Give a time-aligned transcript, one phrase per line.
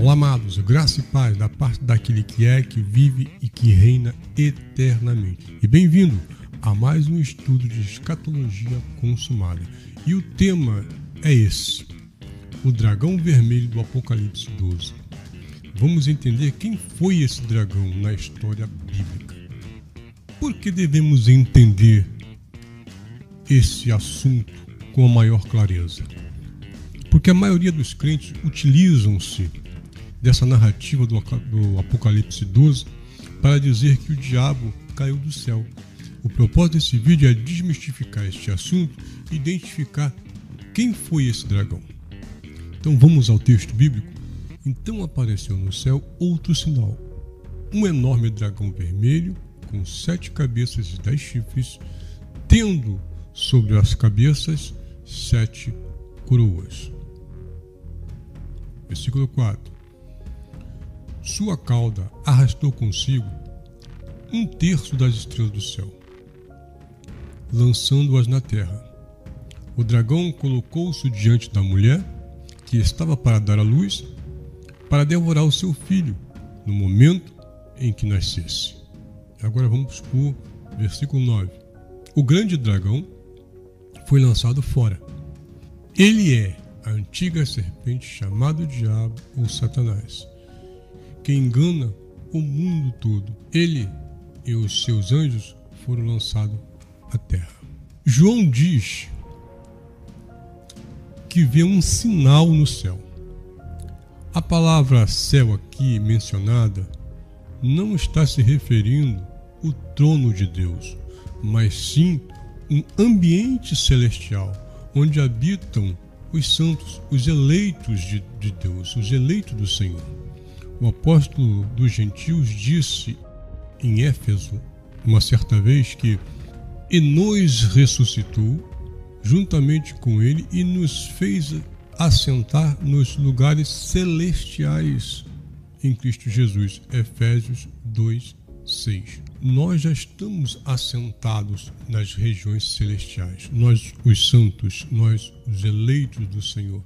[0.00, 4.14] Olá, amados, graça e paz da parte daquele que é, que vive e que reina
[4.36, 5.58] eternamente.
[5.60, 6.16] E bem-vindo
[6.62, 9.60] a mais um estudo de escatologia consumada.
[10.06, 10.86] E o tema
[11.20, 11.84] é esse:
[12.64, 14.94] o dragão vermelho do Apocalipse 12.
[15.74, 19.34] Vamos entender quem foi esse dragão na história bíblica.
[20.38, 22.06] Por que devemos entender
[23.50, 24.52] esse assunto
[24.92, 26.04] com a maior clareza?
[27.10, 29.50] Porque a maioria dos crentes utilizam-se
[30.20, 32.86] dessa narrativa do, do Apocalipse 12
[33.40, 35.64] para dizer que o diabo caiu do céu.
[36.22, 38.92] O propósito desse vídeo é desmistificar este assunto
[39.30, 40.12] e identificar
[40.74, 41.80] quem foi esse dragão.
[42.80, 44.08] Então vamos ao texto bíblico.
[44.66, 46.98] Então apareceu no céu outro sinal:
[47.72, 49.36] um enorme dragão vermelho
[49.68, 51.78] com sete cabeças e dez chifres,
[52.46, 53.00] tendo
[53.32, 54.74] sobre as cabeças
[55.06, 55.72] sete
[56.26, 56.90] coroas.
[58.88, 59.77] Versículo 4.
[61.28, 63.26] Sua cauda arrastou consigo
[64.32, 65.86] um terço das estrelas do céu,
[67.52, 68.82] lançando-as na terra.
[69.76, 72.02] O dragão colocou-se diante da mulher,
[72.64, 74.02] que estava para dar à luz,
[74.88, 76.16] para devorar o seu filho
[76.64, 77.30] no momento
[77.78, 78.76] em que nascesse.
[79.42, 80.34] Agora vamos para o
[80.78, 81.50] versículo 9.
[82.14, 83.06] O grande dragão
[84.06, 84.98] foi lançado fora.
[85.94, 90.26] Ele é a antiga serpente chamado Diabo ou Satanás,
[91.28, 91.92] que engana
[92.32, 93.36] o mundo todo.
[93.52, 93.86] Ele
[94.46, 95.54] e os seus anjos
[95.84, 96.58] foram lançados
[97.12, 97.50] à terra.
[98.02, 99.08] João diz
[101.28, 102.98] que vê um sinal no céu.
[104.32, 106.88] A palavra céu aqui mencionada
[107.62, 109.22] não está se referindo
[109.62, 110.96] ao trono de Deus,
[111.42, 112.22] mas sim
[112.70, 114.50] um ambiente celestial
[114.94, 115.94] onde habitam
[116.32, 120.27] os santos, os eleitos de, de Deus, os eleitos do Senhor.
[120.80, 123.18] O apóstolo dos gentios disse
[123.82, 124.60] em Éfeso,
[125.04, 126.18] uma certa vez, que
[126.90, 128.66] e nos ressuscitou
[129.22, 131.54] juntamente com ele e nos fez
[131.98, 135.24] assentar nos lugares celestiais
[135.82, 136.80] em Cristo Jesus.
[136.92, 143.48] Efésios 2, 6 nós já estamos assentados nas regiões celestiais.
[143.52, 146.82] Nós, os santos, nós, os eleitos do Senhor,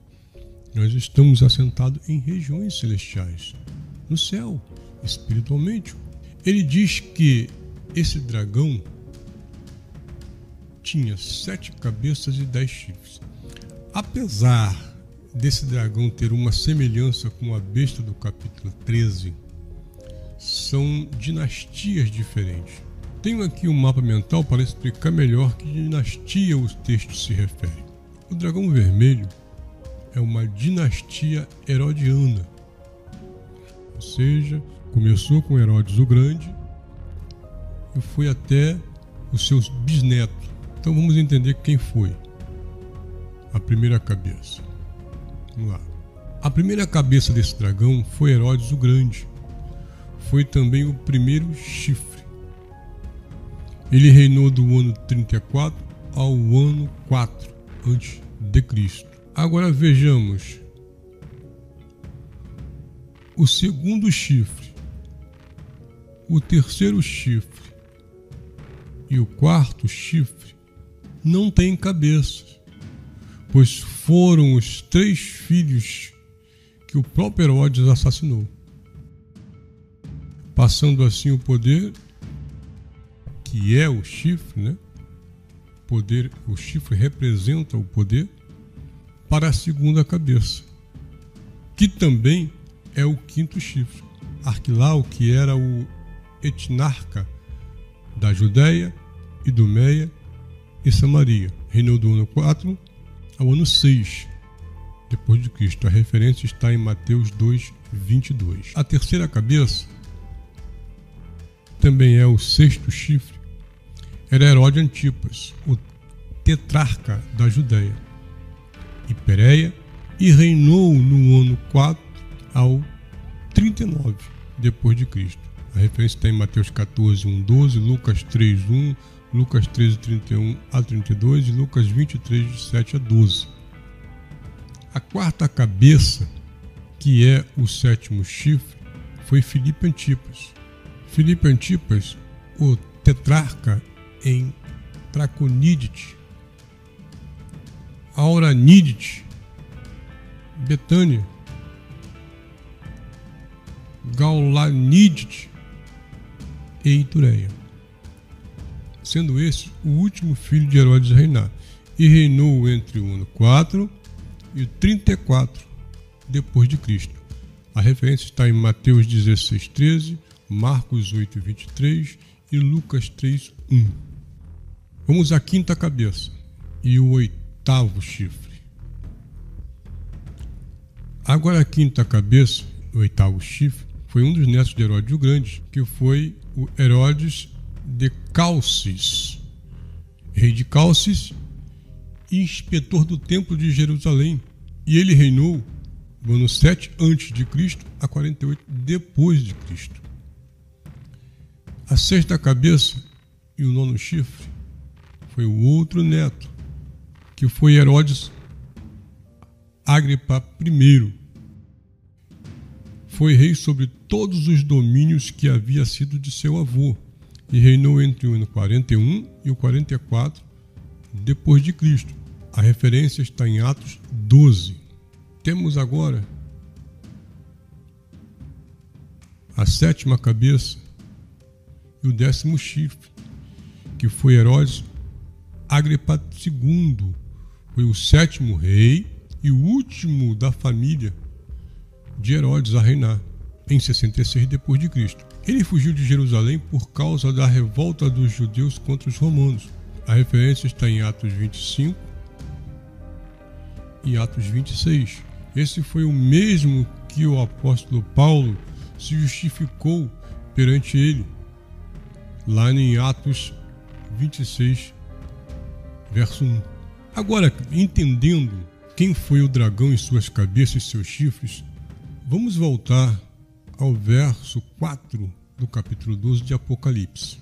[0.74, 3.54] nós estamos assentados em regiões celestiais,
[4.12, 4.60] no céu,
[5.02, 5.94] espiritualmente.
[6.44, 7.48] Ele diz que
[7.96, 8.80] esse dragão
[10.82, 13.20] tinha sete cabeças e dez chifres.
[13.94, 14.76] Apesar
[15.34, 19.32] desse dragão ter uma semelhança com a besta do capítulo 13,
[20.38, 22.74] são dinastias diferentes.
[23.22, 27.84] Tenho aqui um mapa mental para explicar melhor que dinastia o texto se refere.
[28.30, 29.28] O dragão vermelho
[30.14, 32.46] é uma dinastia herodiana,
[34.02, 36.54] seja, começou com Herodes o Grande
[37.96, 38.76] e foi até
[39.32, 40.50] os seus bisnetos.
[40.78, 42.14] Então vamos entender quem foi
[43.52, 44.62] a primeira cabeça.
[45.56, 45.80] Vamos lá.
[46.42, 49.28] A primeira cabeça desse dragão foi Herodes o Grande
[50.32, 52.22] foi também o primeiro chifre.
[53.90, 55.78] Ele reinou do ano 34
[56.14, 57.52] ao ano 4
[57.86, 59.06] antes de Cristo.
[59.34, 60.61] Agora vejamos
[63.42, 64.72] o segundo chifre,
[66.28, 67.72] o terceiro chifre
[69.10, 70.54] e o quarto chifre
[71.24, 72.60] não têm cabeças,
[73.50, 76.12] pois foram os três filhos
[76.86, 78.46] que o próprio Herodes assassinou
[80.54, 81.92] passando assim o poder,
[83.42, 84.76] que é o chifre, né?
[85.88, 88.28] Poder, o chifre representa o poder
[89.28, 90.62] para a segunda cabeça,
[91.76, 92.52] que também
[92.94, 94.02] é o quinto chifre.
[94.44, 95.86] Arquilau, que era o
[96.42, 97.28] etnarca
[98.16, 98.94] da Judéia,
[99.44, 100.10] Idumeia
[100.84, 102.76] e Samaria, reinou do ano 4
[103.38, 104.26] ao ano 6
[105.08, 105.86] depois de Cristo.
[105.86, 108.72] A referência está em Mateus 2, 22.
[108.74, 109.86] A terceira cabeça
[111.78, 113.38] também é o sexto chifre,
[114.30, 115.76] era Herodes Antipas, o
[116.44, 117.94] tetrarca da Judéia
[119.08, 119.74] e Pérea,
[120.18, 122.01] e reinou no ano 4
[122.54, 122.82] ao
[123.54, 124.16] 39
[124.58, 125.40] depois de Cristo.
[125.74, 128.96] A referência está em Mateus 14, 1, 12, Lucas 3, 1,
[129.32, 133.48] Lucas 13, 31 a 32 e Lucas 23, de 7 a 12.
[134.94, 136.28] A quarta cabeça,
[136.98, 138.76] que é o sétimo chifre,
[139.24, 140.52] foi Filipe Antipas,
[141.08, 142.18] Filipe Antipas,
[142.58, 143.82] o tetrarca
[144.22, 144.52] em
[145.10, 146.16] Traconidite,
[148.14, 149.24] Auranidite,
[150.68, 151.26] Betânia,
[154.16, 155.50] Gaulanidite
[156.84, 157.48] e Itureia,
[159.02, 161.50] sendo esse o último filho de Herodes a reinar,
[161.98, 163.88] e reinou entre o ano 4
[164.54, 165.64] e o 34
[166.28, 167.14] depois de Cristo.
[167.74, 170.18] A referência está em Mateus 16, 13,
[170.48, 172.18] Marcos 8, 23
[172.50, 173.86] e Lucas 3, 1.
[175.06, 176.30] Vamos à quinta cabeça
[176.82, 178.52] e o oitavo chifre.
[181.24, 185.62] Agora a quinta cabeça, o oitavo chifre, foi um dos netos de Herodes o Grande,
[185.72, 187.48] que foi o Herodes
[187.82, 189.38] de Calcis,
[190.34, 191.32] rei de Calcis
[192.30, 194.38] inspetor do templo de Jerusalém.
[194.86, 195.64] E ele reinou
[196.20, 199.98] do ano 7 antes de Cristo a 48 depois de Cristo.
[201.88, 203.02] A sexta cabeça
[203.56, 204.46] e o nono chifre
[205.30, 206.50] foi o outro neto,
[207.34, 208.30] que foi Herodes
[209.86, 211.21] Agripa I.
[213.12, 216.96] Foi rei sobre todos os domínios que havia sido de seu avô
[217.52, 220.42] e reinou entre o ano 41 e o 44
[221.12, 222.14] depois de Cristo.
[222.54, 224.76] A referência está em Atos 12.
[225.42, 226.26] Temos agora
[229.54, 230.78] a sétima cabeça
[232.02, 233.10] e o décimo chifre,
[233.98, 234.84] que foi Herodes
[235.68, 237.14] Agripa II.
[237.74, 239.06] Foi o sétimo rei
[239.42, 241.12] e o último da família
[242.18, 243.20] de Herodes a reinar
[243.68, 245.24] em 66 depois de Cristo.
[245.46, 249.68] Ele fugiu de Jerusalém por causa da revolta dos judeus contra os romanos.
[250.06, 251.98] A referência está em Atos 25
[254.04, 255.22] e Atos 26.
[255.54, 258.56] Esse foi o mesmo que o apóstolo Paulo
[258.98, 260.10] se justificou
[260.54, 261.26] perante ele,
[262.46, 263.52] lá em Atos
[264.18, 264.94] 26,
[266.12, 266.62] verso 1.
[267.14, 268.52] Agora, entendendo
[268.96, 271.64] quem foi o dragão e suas cabeças e seus chifres,
[272.32, 273.20] vamos voltar
[273.76, 277.36] ao verso 4 do capítulo 12 de Apocalipse.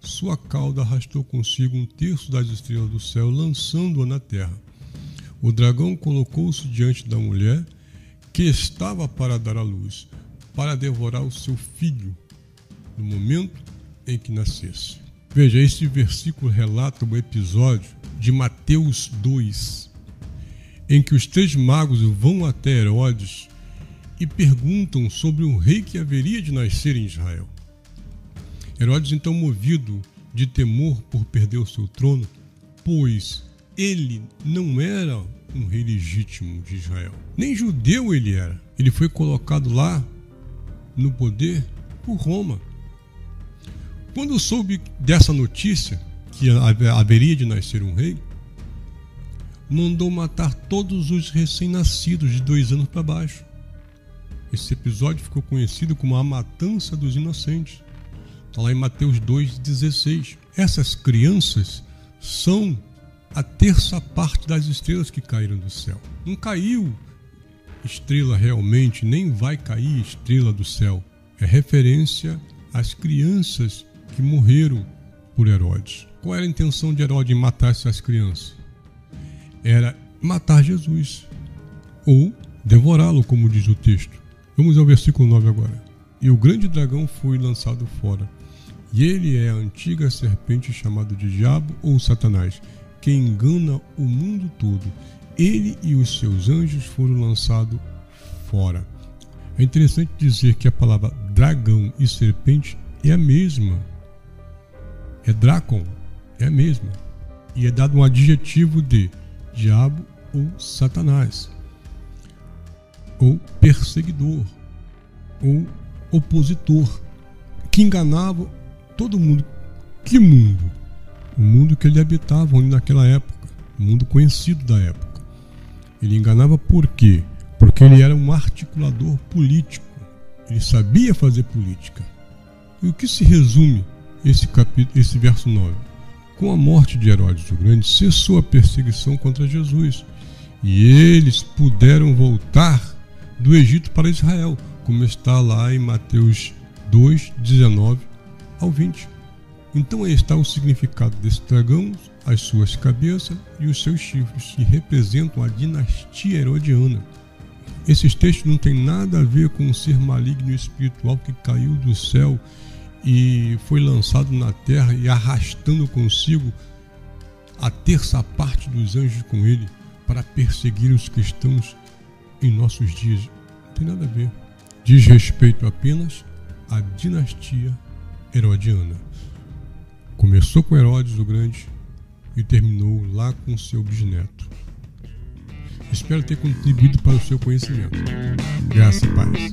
[0.00, 4.58] Sua cauda arrastou consigo um terço das estrelas do céu, lançando-a na terra.
[5.42, 7.62] O dragão colocou-se diante da mulher
[8.32, 10.08] que estava para dar à luz,
[10.54, 12.16] para devorar o seu filho
[12.96, 13.60] no momento
[14.06, 14.96] em que nascesse.
[15.34, 19.90] Veja, este versículo relata o episódio de Mateus 2,
[20.88, 23.52] em que os três magos vão até Herodes
[24.22, 27.48] e perguntam sobre um rei que haveria de nascer em Israel.
[28.78, 30.00] Herodes, então, movido
[30.32, 32.24] de temor por perder o seu trono,
[32.84, 33.42] pois
[33.76, 35.18] ele não era
[35.52, 37.12] um rei legítimo de Israel.
[37.36, 38.62] Nem judeu ele era.
[38.78, 40.00] Ele foi colocado lá
[40.96, 41.64] no poder
[42.04, 42.60] por Roma.
[44.14, 48.16] Quando soube dessa notícia, que haveria de nascer um rei,
[49.68, 53.44] mandou matar todos os recém-nascidos de dois anos para baixo.
[54.52, 57.82] Esse episódio ficou conhecido como a matança dos inocentes.
[58.48, 60.36] Está lá em Mateus 2,16.
[60.56, 61.82] Essas crianças
[62.20, 62.78] são
[63.34, 65.98] a terça parte das estrelas que caíram do céu.
[66.26, 66.94] Não caiu
[67.82, 71.02] estrela realmente, nem vai cair estrela do céu.
[71.40, 72.38] É referência
[72.72, 74.86] às crianças que morreram
[75.34, 76.06] por Herodes.
[76.20, 78.54] Qual era a intenção de Herodes em matar essas crianças?
[79.64, 81.26] Era matar Jesus
[82.06, 82.32] ou
[82.64, 84.21] devorá-lo, como diz o texto.
[84.62, 85.82] Vamos ao versículo 9 agora.
[86.20, 88.30] E o grande dragão foi lançado fora,
[88.92, 92.62] e ele é a antiga serpente chamada de Diabo ou Satanás
[93.00, 94.84] que engana o mundo todo.
[95.36, 97.76] Ele e os seus anjos foram lançados
[98.46, 98.86] fora.
[99.58, 103.80] É interessante dizer que a palavra dragão e serpente é a mesma.
[105.24, 105.82] É Dracon,
[106.38, 106.92] é a mesma.
[107.56, 109.10] E é dado um adjetivo de
[109.52, 111.50] diabo ou Satanás,
[113.22, 114.44] ou perseguidor,
[115.42, 115.66] ou
[116.10, 117.00] opositor,
[117.70, 118.46] que enganava
[118.96, 119.44] todo mundo.
[120.04, 120.70] Que mundo?
[121.36, 123.48] o mundo que ele habitava naquela época,
[123.78, 125.20] o mundo conhecido da época.
[126.02, 127.22] Ele enganava por quê?
[127.58, 129.86] Porque ele era um articulador político.
[130.50, 132.02] Ele sabia fazer política.
[132.82, 133.84] E o que se resume
[134.24, 135.74] esse capítulo, esse verso 9?
[136.38, 140.04] Com a morte de Herodes o Grande, cessou a perseguição contra Jesus,
[140.62, 142.91] e eles puderam voltar
[143.42, 146.54] do Egito para Israel, como está lá em Mateus
[146.92, 148.00] 2, 19
[148.60, 149.08] ao 20.
[149.74, 151.90] Então aí está o significado desse dragão,
[152.24, 157.04] as suas cabeças e os seus chifres, que representam a dinastia herodiana.
[157.88, 161.96] Esses textos não têm nada a ver com o ser maligno espiritual que caiu do
[161.96, 162.38] céu
[163.04, 166.52] e foi lançado na terra e arrastando consigo
[167.60, 169.66] a terça parte dos anjos com ele
[170.06, 171.74] para perseguir os cristãos
[172.42, 173.28] em nossos dias.
[173.66, 174.30] Não tem nada a ver.
[174.84, 176.24] diz respeito apenas
[176.68, 177.76] à dinastia
[178.34, 178.96] herodiana.
[180.16, 181.68] Começou com Herodes o Grande
[182.36, 184.48] e terminou lá com seu bisneto.
[185.92, 187.98] Espero ter contribuído para o seu conhecimento.
[188.68, 189.52] Graça e paz.